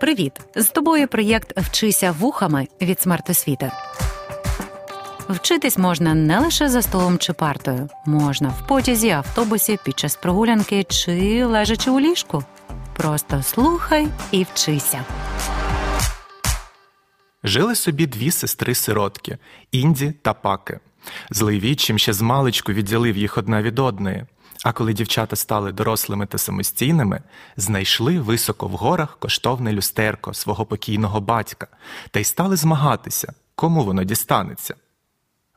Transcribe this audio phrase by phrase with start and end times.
[0.00, 0.32] Привіт!
[0.56, 3.70] З тобою проєкт Вчися вухами від смертосвіти.
[5.28, 10.84] Вчитись можна не лише за столом чи партою, можна в потязі, автобусі, під час прогулянки
[10.84, 12.44] чи лежачи у ліжку.
[12.96, 15.04] Просто слухай і вчися.
[17.44, 19.38] Жили собі дві сестри-сиротки
[19.72, 20.80] Інді та Паки.
[21.30, 24.26] Злий відчим ще з маличку відділив їх одна від одної.
[24.64, 27.20] А коли дівчата стали дорослими та самостійними,
[27.56, 31.66] знайшли високо в горах коштовне люстерко свого покійного батька
[32.10, 34.74] та й стали змагатися, кому воно дістанеться.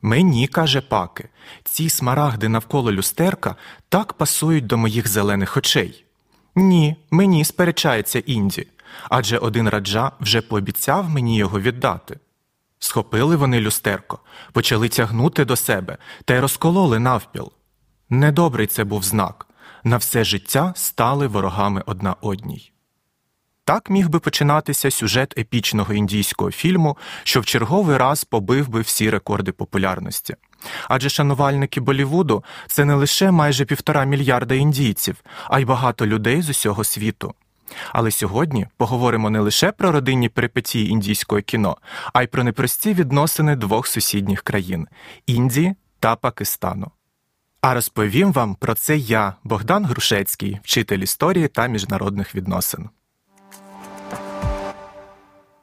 [0.02, 1.28] Мені, каже паки,
[1.64, 3.56] ці смарагди навколо люстерка
[3.88, 6.04] так пасують до моїх зелених очей.
[6.54, 8.66] Ні, мені сперечається Інді,
[9.08, 12.18] адже один раджа вже пообіцяв мені його віддати.
[12.78, 14.18] Схопили вони люстерко,
[14.52, 17.52] почали тягнути до себе та й розкололи навпіл.
[18.12, 19.46] Недобрий це був знак
[19.84, 22.72] на все життя стали ворогами одна одній.
[23.64, 29.10] Так міг би починатися сюжет епічного індійського фільму, що в черговий раз побив би всі
[29.10, 30.34] рекорди популярності.
[30.88, 35.16] Адже шанувальники Болівуду це не лише майже півтора мільярда індійців,
[35.48, 37.34] а й багато людей з усього світу.
[37.92, 41.76] Але сьогодні поговоримо не лише про родинні перипетії індійського кіно,
[42.12, 44.88] а й про непрості відносини двох сусідніх країн
[45.26, 46.90] Індії та Пакистану.
[47.62, 52.88] А розповім вам про це я, Богдан Грушецький, вчитель історії та міжнародних відносин.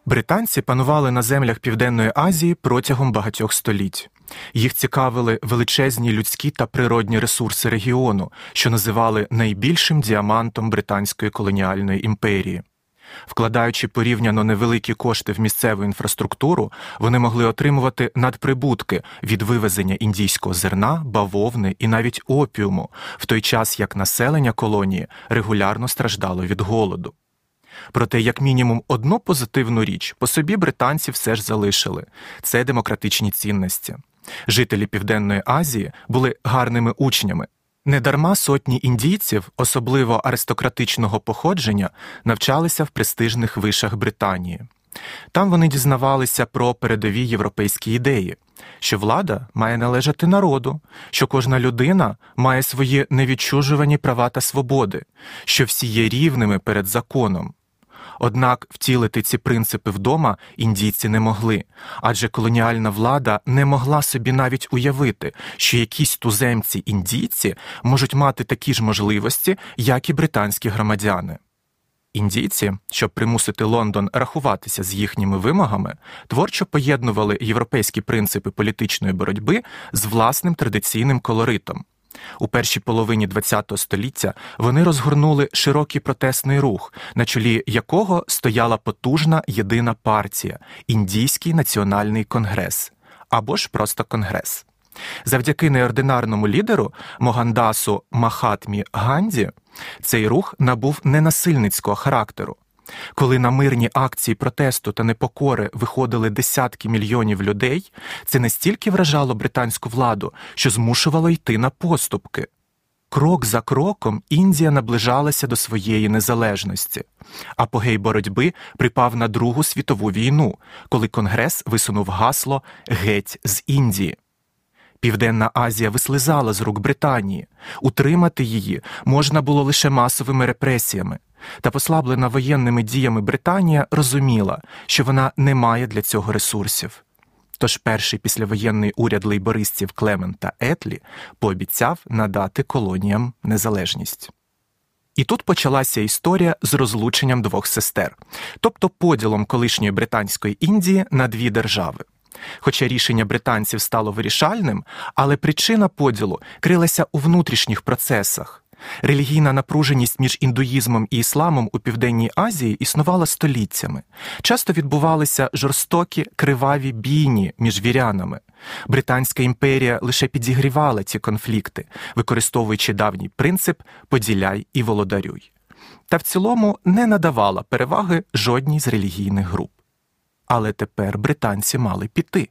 [0.06, 4.10] Британці панували на землях Південної Азії протягом багатьох століть.
[4.54, 12.62] Їх цікавили величезні людські та природні ресурси регіону, що називали найбільшим діамантом британської колоніальної імперії.
[13.26, 21.04] Вкладаючи порівняно невеликі кошти в місцеву інфраструктуру, вони могли отримувати надприбутки від вивезення індійського зерна,
[21.06, 27.14] бавовни і навіть опіуму, в той час як населення колонії регулярно страждало від голоду.
[27.92, 32.06] Проте, як мінімум, одну позитивну річ по собі британці все ж залишили
[32.42, 33.96] це демократичні цінності.
[34.48, 37.48] Жителі Південної Азії були гарними учнями.
[37.90, 41.90] Недарма сотні індійців, особливо аристократичного походження,
[42.24, 44.60] навчалися в престижних вишах Британії.
[45.32, 48.38] Там вони дізнавалися про передові європейські ідеї,
[48.80, 55.04] що влада має належати народу, що кожна людина має свої невідчужувані права та свободи,
[55.46, 57.54] що всі є рівними перед законом.
[58.20, 61.64] Однак втілити ці принципи вдома індійці не могли,
[62.02, 68.74] адже колоніальна влада не могла собі навіть уявити, що якісь туземці індійці можуть мати такі
[68.74, 71.38] ж можливості, як і британські громадяни.
[72.14, 75.96] Індійці, щоб примусити Лондон рахуватися з їхніми вимогами,
[76.28, 81.86] творчо поєднували європейські принципи політичної боротьби з власним традиційним колоритом.
[82.40, 89.42] У першій половині ХХ століття вони розгорнули широкий протестний рух, на чолі якого стояла потужна
[89.48, 92.92] єдина партія Індійський національний конгрес
[93.30, 94.66] або ж просто конгрес.
[95.26, 99.50] Завдяки неординарному лідеру Могандасу Махатмі Ганді
[100.02, 102.56] цей рух набув ненасильницького характеру.
[103.16, 107.92] Коли на мирні акції протесту та непокори виходили десятки мільйонів людей,
[108.26, 112.48] це настільки вражало британську владу, що змушувало йти на поступки.
[113.10, 117.04] Крок за кроком Індія наближалася до своєї незалежності.
[117.58, 120.56] Апогей боротьби припав на Другу світову війну,
[120.90, 124.18] коли Конгрес висунув гасло Геть з Індії.
[125.00, 127.48] Південна Азія вислизала з рук Британії,
[127.82, 131.20] утримати її можна було лише масовими репресіями.
[131.62, 137.04] Та послаблена воєнними діями Британія розуміла, що вона не має для цього ресурсів.
[137.58, 141.00] Тож перший післявоєнний уряд лейбористів Клемента Етлі
[141.40, 144.30] пообіцяв надати колоніям незалежність.
[145.16, 148.18] І тут почалася історія з розлученням двох сестер,
[148.60, 152.06] тобто поділом колишньої британської Індії на дві держави.
[152.60, 154.86] Хоча рішення британців стало вирішальним,
[155.16, 158.64] але причина поділу крилася у внутрішніх процесах.
[159.02, 164.04] Релігійна напруженість між індуїзмом і ісламом у Південній Азії існувала століттями.
[164.42, 168.40] Часто відбувалися жорстокі криваві бійні між вірянами.
[168.88, 171.86] Британська імперія лише підігрівала ці конфлікти,
[172.16, 175.52] використовуючи давній принцип поділяй і володарюй.
[176.08, 179.72] Та в цілому не надавала переваги жодній з релігійних груп.
[180.48, 182.50] Але тепер британці мали піти.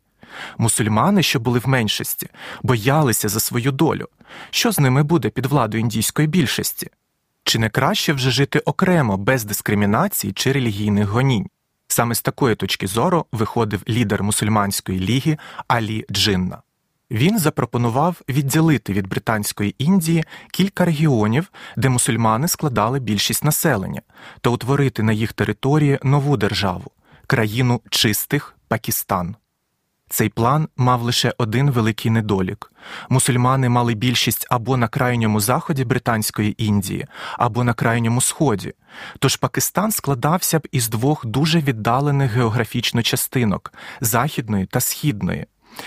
[0.59, 2.29] Мусульмани, що були в меншості,
[2.63, 4.09] боялися за свою долю.
[4.51, 6.91] Що з ними буде під владою індійської більшості?
[7.45, 11.47] Чи не краще вже жити окремо без дискримінації чи релігійних гонінь?
[11.89, 15.39] Саме з такої точки зору виходив лідер мусульманської ліги
[15.69, 16.59] Алі Джинна.
[17.11, 24.03] Він запропонував відділити від Британської Індії кілька регіонів, де мусульмани складали більшість населення,
[24.41, 26.91] та утворити на їх території нову державу
[27.27, 29.37] країну чистих Пакистан.
[30.09, 32.73] Цей план мав лише один великий недолік:
[33.09, 37.07] мусульмани мали більшість або на крайньому заході Британської Індії,
[37.39, 38.73] або на крайньому сході.
[39.19, 45.47] Тож Пакистан складався б із двох дуже віддалених географічно частинок західної та східної.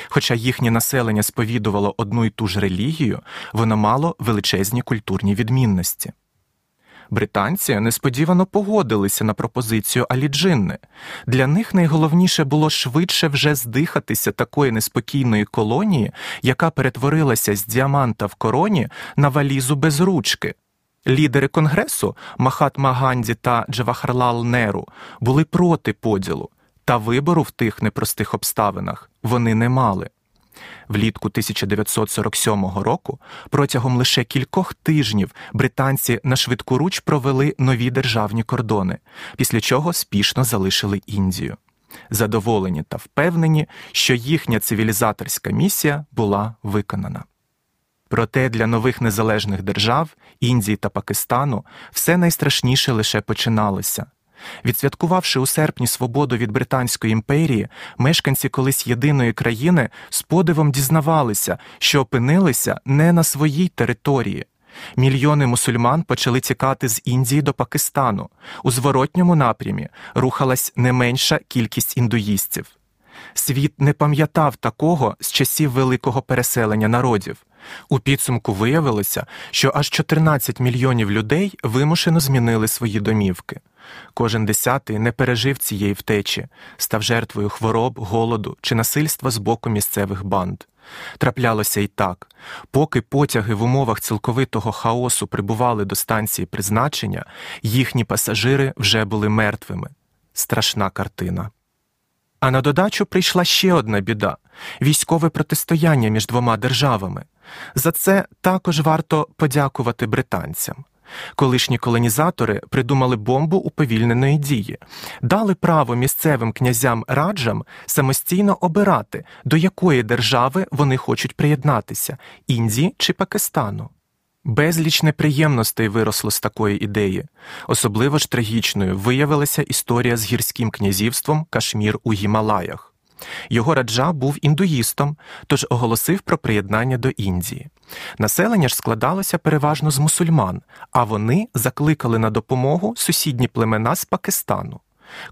[0.09, 3.19] Хоча їхнє населення сповідувало одну й ту ж релігію,
[3.53, 6.11] воно мало величезні культурні відмінності.
[7.11, 10.77] Британці несподівано погодилися на пропозицію Аліджинни.
[11.27, 16.11] Для них найголовніше було швидше вже здихатися такої неспокійної колонії,
[16.41, 20.55] яка перетворилася з діаманта в короні на валізу без ручки.
[21.07, 24.87] Лідери конгресу Махатма Ганді та Джавахарлал Неру
[25.19, 26.49] були проти поділу,
[26.85, 30.09] та вибору в тих непростих обставинах вони не мали.
[30.87, 33.19] Влітку 1947 року
[33.49, 38.97] протягом лише кількох тижнів британці на швидкоруч провели нові державні кордони,
[39.37, 41.57] після чого спішно залишили Індію.
[42.09, 47.23] Задоволені та впевнені, що їхня цивілізаторська місія була виконана.
[48.07, 50.09] Проте для нових незалежних держав
[50.39, 54.05] Індії та Пакистану все найстрашніше лише починалося.
[54.65, 57.67] Відсвяткувавши у серпні свободу від Британської імперії,
[57.97, 64.45] мешканці колись єдиної країни з подивом дізнавалися, що опинилися не на своїй території.
[64.95, 68.29] Мільйони мусульман почали тікати з Індії до Пакистану.
[68.63, 72.65] У зворотньому напрямі рухалась не менша кількість індуїстів.
[73.33, 77.45] Світ не пам'ятав такого з часів великого переселення народів.
[77.89, 83.59] У підсумку виявилося, що аж 14 мільйонів людей вимушено змінили свої домівки.
[84.13, 86.47] Кожен десятий не пережив цієї втечі,
[86.77, 90.63] став жертвою хвороб, голоду чи насильства з боку місцевих банд.
[91.17, 92.27] Траплялося і так,
[92.71, 97.25] поки потяги в умовах цілковитого хаосу прибували до станції призначення,
[97.61, 99.89] їхні пасажири вже були мертвими.
[100.33, 101.49] Страшна картина.
[102.39, 104.37] А на додачу прийшла ще одна біда
[104.81, 107.25] військове протистояння між двома державами.
[107.75, 110.75] За це також варто подякувати британцям.
[111.35, 114.77] Колишні колонізатори придумали бомбу уповільненої дії,
[115.21, 122.17] дали право місцевим князям раджам самостійно обирати, до якої держави вони хочуть приєднатися
[122.47, 123.89] Індії чи Пакистану.
[124.43, 127.25] Безліч неприємностей виросло з такої ідеї.
[127.67, 132.90] Особливо ж трагічною виявилася історія з гірським князівством Кашмір у Гімалаях.
[133.49, 137.67] Його раджа був індуїстом, тож оголосив про приєднання до Індії.
[138.17, 144.79] Населення ж складалося переважно з мусульман, а вони закликали на допомогу сусідні племена з Пакистану.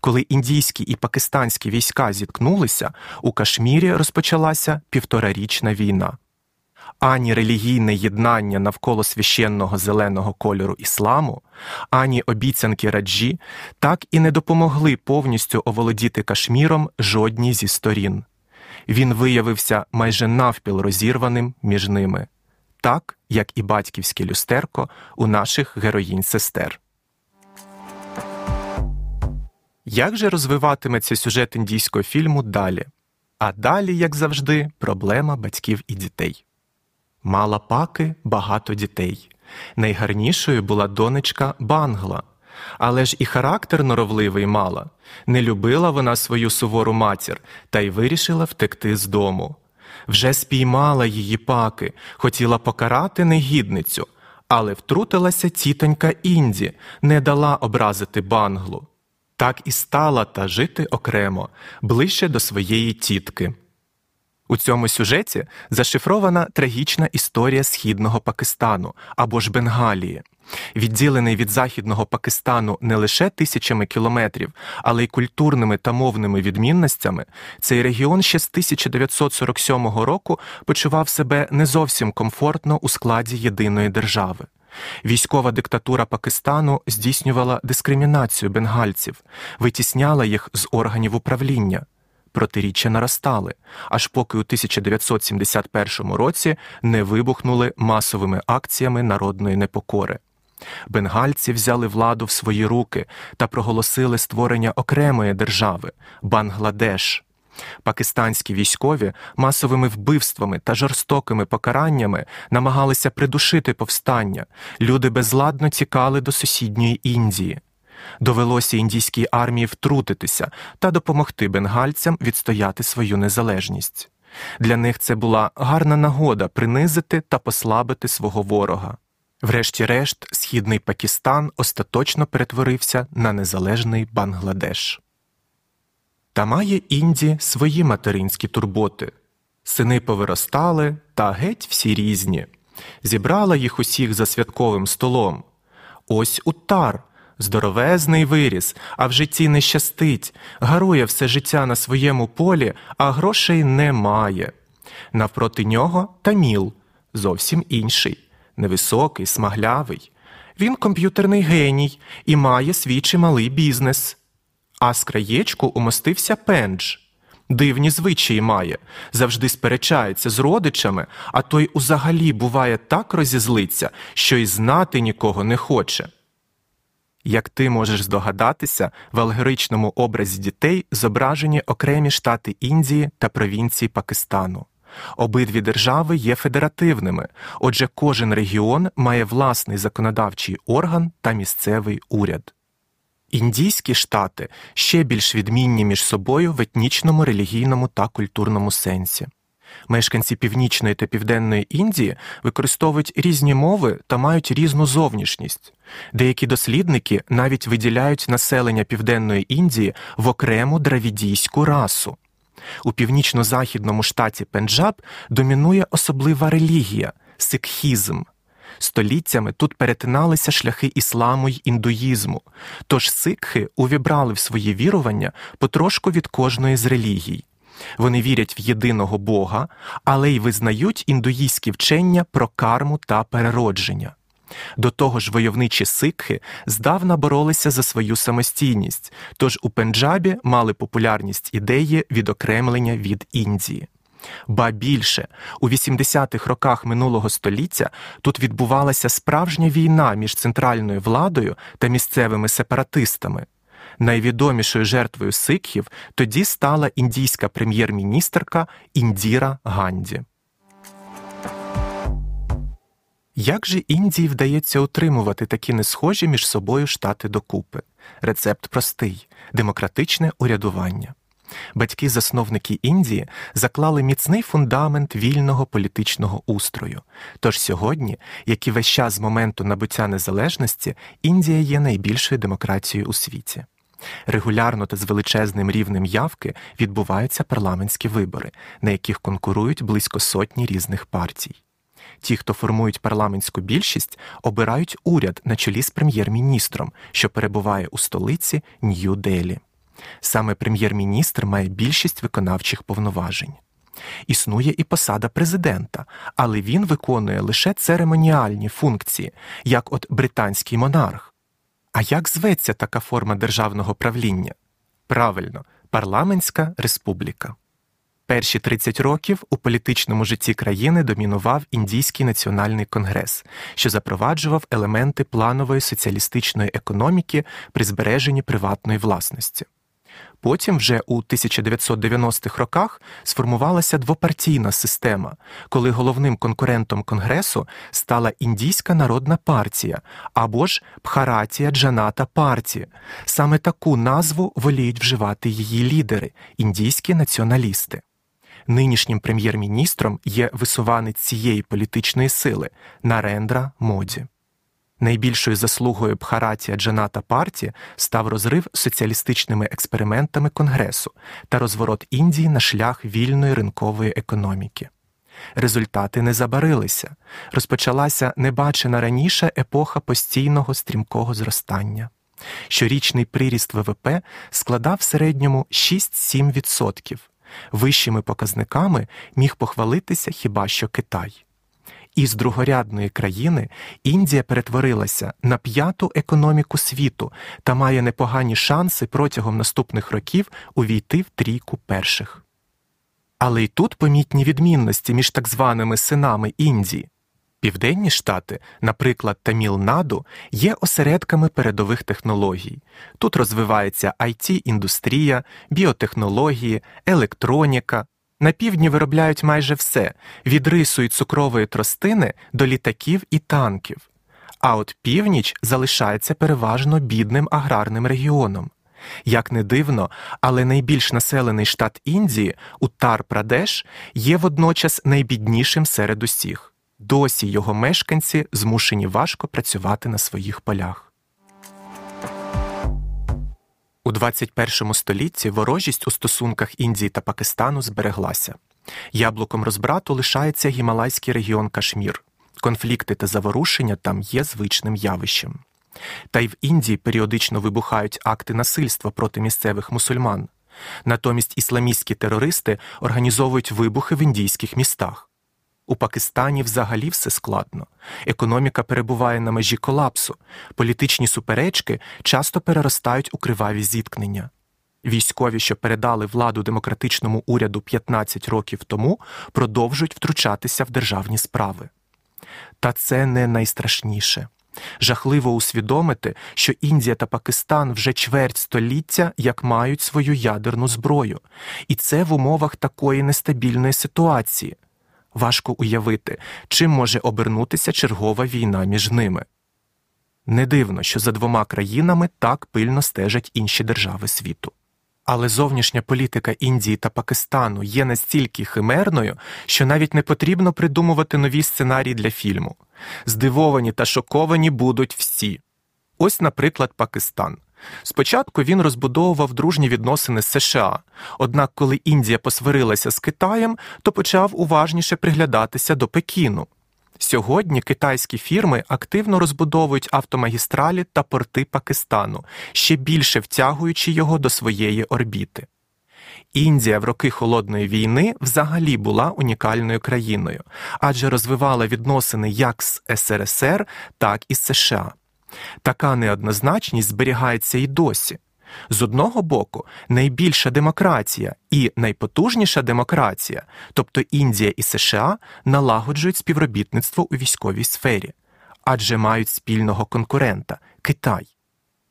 [0.02, 2.92] Коли індійські і пакистанські війська зіткнулися,
[3.22, 6.18] у Кашмірі розпочалася півторарічна війна
[7.00, 11.42] ані релігійне єднання навколо священного зеленого кольору ісламу,
[11.92, 13.40] ані обіцянки раджі
[13.80, 18.24] так і не допомогли повністю оволодіти Кашміром жодній зі сторін.
[18.88, 22.28] Він виявився майже навпіл розірваним між ними,
[22.82, 26.80] так як і батьківське люстерко у наших героїнь сестер.
[29.86, 32.86] Як же розвиватиметься сюжет індійського фільму далі?
[33.40, 36.46] А далі, як завжди, проблема батьків і дітей.
[37.24, 39.30] Мала паки багато дітей.
[39.76, 42.24] Найгарнішою була донечка Бангла,
[42.78, 44.86] але ж і характер норовливий мала.
[45.28, 49.56] Не любила вона свою сувору матір та й вирішила втекти з дому.
[50.08, 54.08] Вже спіймала її паки, хотіла покарати негідницю,
[54.48, 58.88] але втрутилася тітонька Інді, не дала образити банглу.
[59.36, 61.50] Так і стала та жити окремо,
[61.82, 63.54] ближче до своєї тітки.
[64.52, 70.22] У цьому сюжеті зашифрована трагічна історія східного Пакистану або ж Бенгалії.
[70.76, 74.54] Відділений від західного Пакистану не лише тисячами кілометрів,
[74.84, 77.26] але й культурними та мовними відмінностями,
[77.62, 84.46] цей регіон ще з 1947 року почував себе не зовсім комфортно у складі єдиної держави.
[85.06, 89.22] Військова диктатура Пакистану здійснювала дискримінацію бенгальців,
[89.60, 91.86] витісняла їх з органів управління
[92.32, 93.54] протиріччя наростали,
[93.90, 100.20] аж поки у 1971 році не вибухнули масовими акціями народної непокори.
[100.88, 103.06] Бенгальці взяли владу в свої руки
[103.38, 107.24] та проголосили створення окремої держави Бангладеш.
[107.84, 114.46] Пакистанські військові масовими вбивствами та жорстокими покараннями намагалися придушити повстання.
[114.82, 117.60] Люди безладно тікали до сусідньої Індії.
[118.20, 124.10] Довелося індійській армії втрутитися та допомогти бенгальцям відстояти свою незалежність.
[124.60, 128.98] Для них це була гарна нагода принизити та послабити свого ворога.
[129.42, 135.02] Врешті-решт, східний Пакистан остаточно перетворився на незалежний Бангладеш.
[136.34, 139.12] Та має Інді свої материнські турботи.
[139.64, 142.46] Сини повиростали, та геть всі різні.
[143.04, 145.44] Зібрала їх усіх за святковим столом.
[146.08, 147.04] Ось утар,
[147.40, 153.64] здоровезний виріс, а в житті не щастить, гарує все життя на своєму полі, а грошей
[153.64, 154.52] немає.
[155.14, 156.74] Навпроти нього таміл,
[157.14, 158.18] зовсім інший,
[158.58, 160.12] невисокий, смаглявий.
[160.60, 164.18] Він комп'ютерний геній і має свій чималий бізнес.
[164.80, 166.96] А з краєчку умостився пендж.
[167.50, 168.78] Дивні звичаї має,
[169.12, 175.58] завжди сперечається з родичами, а той узагалі буває так розізлиться, що й знати нікого не
[175.58, 176.10] хоче.
[177.30, 184.66] Як ти можеш здогадатися, в алгоричному образі дітей зображені окремі штати Індії та провінції Пакистану.
[185.18, 187.28] Обидві держави є федеративними,
[187.60, 192.54] отже, кожен регіон має власний законодавчий орган та місцевий уряд.
[193.32, 199.28] Індійські штати ще більш відмінні між собою в етнічному, релігійному та культурному сенсі.
[199.88, 205.74] Мешканці Північної та Південної Індії використовують різні мови та мають різну зовнішність.
[206.14, 212.18] Деякі дослідники навіть виділяють населення Південної Індії в окрему дравідійську расу.
[212.84, 218.22] У північно-західному штаті Пенджаб домінує особлива релігія сикхізм.
[218.80, 222.42] Століттями тут перетиналися шляхи ісламу й індуїзму,
[222.88, 227.44] тож сикхи увібрали в свої вірування потрошку від кожної з релігій.
[227.98, 229.68] Вони вірять в єдиного Бога,
[230.04, 234.16] але й визнають індуїзькі вчення про карму та переродження.
[234.78, 241.50] До того ж, войовничі сикхи здавна боролися за свою самостійність, тож у Пенджабі мали популярність
[241.54, 243.88] ідеї відокремлення від Індії.
[244.48, 245.28] Ба більше
[245.62, 247.90] у 80-х роках минулого століття
[248.22, 253.46] тут відбувалася справжня війна між центральною владою та місцевими сепаратистами.
[254.00, 260.22] Найвідомішою жертвою сикхів тоді стала індійська прем'єр-міністерка Індіра Ганді.
[263.42, 267.82] Як же Індії вдається утримувати такі несхожі між собою штати докупи?
[268.22, 271.14] Рецепт простий демократичне урядування.
[271.76, 277.02] Батьки-засновники Індії заклали міцний фундамент вільного політичного устрою.
[277.40, 283.14] Тож сьогодні, як і весь час з моменту набуття незалежності, Індія є найбільшою демократією у
[283.14, 283.66] світі.
[284.26, 291.06] Регулярно та з величезним рівнем явки відбуваються парламентські вибори, на яких конкурують близько сотні різних
[291.06, 291.56] партій.
[292.22, 298.62] Ті, хто формують парламентську більшість, обирають уряд на чолі з прем'єр-міністром, що перебуває у столиці
[298.82, 299.60] Нью-Делі.
[300.20, 303.54] Саме прем'єр-міністр має більшість виконавчих повноважень.
[304.28, 309.32] Існує і посада президента, але він виконує лише церемоніальні функції,
[309.64, 311.34] як от британський монарх.
[311.94, 314.54] А як зветься така форма державного правління?
[315.08, 317.56] Правильно, парламентська республіка.
[318.30, 323.46] Перші 30 років у політичному житті країни домінував індійський національний конгрес,
[323.76, 329.66] що запроваджував елементи планової соціалістичної економіки при збереженні приватної власності.
[330.42, 335.36] Потім, вже у 1990-х роках, сформувалася двопартійна система,
[335.70, 340.02] коли головним конкурентом конгресу стала Індійська народна партія
[340.34, 342.88] або ж Бхаратія Джаната партія.
[343.26, 348.02] Саме таку назву воліють вживати її лідери індійські націоналісти.
[348.70, 352.70] Нинішнім прем'єр-міністром є висуванець цієї політичної сили
[353.04, 354.26] Нарендра Моді.
[355.00, 361.12] Найбільшою заслугою Бхаратія Джаната Парті став розрив соціалістичними експериментами Конгресу
[361.48, 364.90] та розворот Індії на шлях вільної ринкової економіки.
[365.56, 367.16] Результати не забарилися,
[367.52, 372.10] розпочалася небачена раніше епоха постійного стрімкого зростання.
[372.68, 374.08] Щорічний приріст ВВП
[374.50, 377.29] складав в середньому 6-7%.
[377.72, 381.46] Вищими показниками міг похвалитися хіба що Китай.
[382.16, 383.70] Із другорядної країни
[384.04, 387.32] Індія перетворилася на п'яту економіку світу
[387.64, 392.46] та має непогані шанси протягом наступних років увійти в трійку перших.
[393.40, 397.10] Але й тут помітні відмінності між так званими синами Індії.
[397.62, 402.80] Південні штати, наприклад, Таміл-Наду, є осередками передових технологій.
[403.18, 408.06] Тут розвивається it індустрія, біотехнології, електроніка,
[408.40, 410.14] на півдні виробляють майже все
[410.46, 414.10] від рису і цукрової тростини до літаків і танків.
[414.60, 418.70] А от північ залишається переважно бідним аграрним регіоном.
[419.26, 420.10] Як не дивно,
[420.42, 426.74] але найбільш населений штат Індії, Уттар Прадеш, є водночас найбіднішим серед усіх.
[427.00, 431.14] Досі його мешканці змушені важко працювати на своїх полях.
[434.04, 438.56] У 21 столітті ворожість у стосунках Індії та Пакистану збереглася.
[439.12, 442.24] Яблуком розбрату лишається гімалайський регіон Кашмір.
[442.62, 445.60] Конфлікти та заворушення там є звичним явищем.
[446.32, 450.50] Та й в Індії періодично вибухають акти насильства проти місцевих мусульман.
[451.06, 455.29] Натомість ісламістські терористи організовують вибухи в індійських містах.
[455.90, 457.88] У Пакистані взагалі все складно.
[458.28, 460.36] Економіка перебуває на межі колапсу,
[460.76, 464.50] політичні суперечки часто переростають у криваві зіткнення.
[465.06, 469.20] Військові, що передали владу демократичному уряду 15 років тому,
[469.52, 471.90] продовжують втручатися в державні справи.
[472.80, 474.48] Та це не найстрашніше.
[475.02, 481.40] Жахливо усвідомити, що Індія та Пакистан вже чверть століття як мають свою ядерну зброю,
[481.88, 484.76] і це в умовах такої нестабільної ситуації.
[485.34, 489.46] Важко уявити, чим може обернутися чергова війна між ними.
[490.46, 494.72] Не дивно, що за двома країнами так пильно стежать інші держави світу.
[495.26, 501.64] Але зовнішня політика Індії та Пакистану є настільки химерною, що навіть не потрібно придумувати нові
[501.64, 502.76] сценарії для фільму.
[503.26, 505.62] Здивовані та шоковані будуть всі.
[506.18, 507.58] Ось, наприклад, Пакистан.
[508.04, 511.00] Спочатку він розбудовував дружні відносини з США,
[511.40, 516.68] однак, коли Індія посварилася з Китаєм, то почав уважніше приглядатися до Пекіну.
[517.22, 525.04] Сьогодні китайські фірми активно розбудовують автомагістралі та порти Пакистану, ще більше втягуючи його до своєї
[525.04, 525.68] орбіти.
[526.54, 530.64] Індія в роки холодної війни взагалі була унікальною країною,
[531.00, 535.12] адже розвивала відносини як з СРСР, так і з США.
[535.82, 538.38] Така неоднозначність зберігається і досі.
[538.90, 543.64] З одного боку, найбільша демократія і найпотужніша демократія,
[543.94, 548.34] тобто Індія і США, налагоджують співробітництво у військовій сфері,
[548.86, 551.48] адже мають спільного конкурента Китай.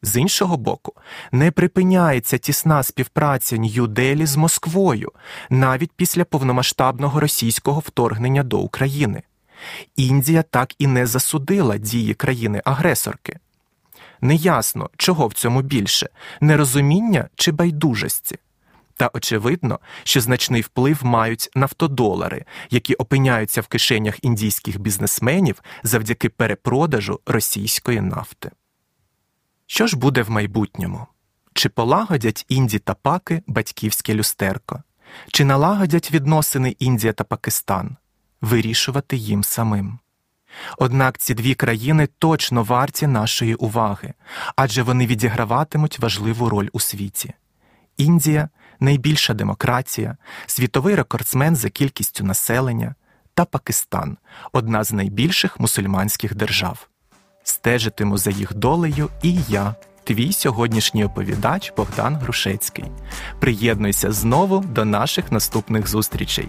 [0.03, 0.93] З іншого боку,
[1.33, 5.13] не припиняється тісна співпраця Нью-Делі з Москвою
[5.51, 9.23] навіть після повномасштабного російського вторгнення до України.
[9.97, 13.39] Індія так і не засудила дії країни-агресорки.
[14.21, 16.09] Неясно, чого в цьому більше
[16.41, 18.39] нерозуміння чи байдужості.
[18.97, 27.21] Та очевидно, що значний вплив мають нафтодолари, які опиняються в кишенях індійських бізнесменів завдяки перепродажу
[27.27, 28.51] російської нафти.
[29.67, 31.07] Що ж буде в майбутньому?
[31.55, 34.83] Чи полагодять Інді та Паки батьківське люстерко,
[35.33, 37.97] чи налагодять відносини Індія та Пакистан?
[38.41, 39.99] Вирішувати їм самим.
[40.79, 44.15] Однак ці дві країни точно варті нашої уваги,
[44.57, 47.33] адже вони відіграватимуть важливу роль у світі.
[47.97, 48.49] Індія
[48.81, 52.95] найбільша демократія, світовий рекордсмен за кількістю населення,
[53.35, 54.17] та Пакистан
[54.53, 56.89] одна з найбільших мусульманських держав.
[57.43, 59.75] Стежитиму за їх долею і я,
[60.05, 62.85] твій сьогоднішній оповідач Богдан Грушецький.
[63.41, 66.49] Приєднуйся знову до наших наступних зустрічей.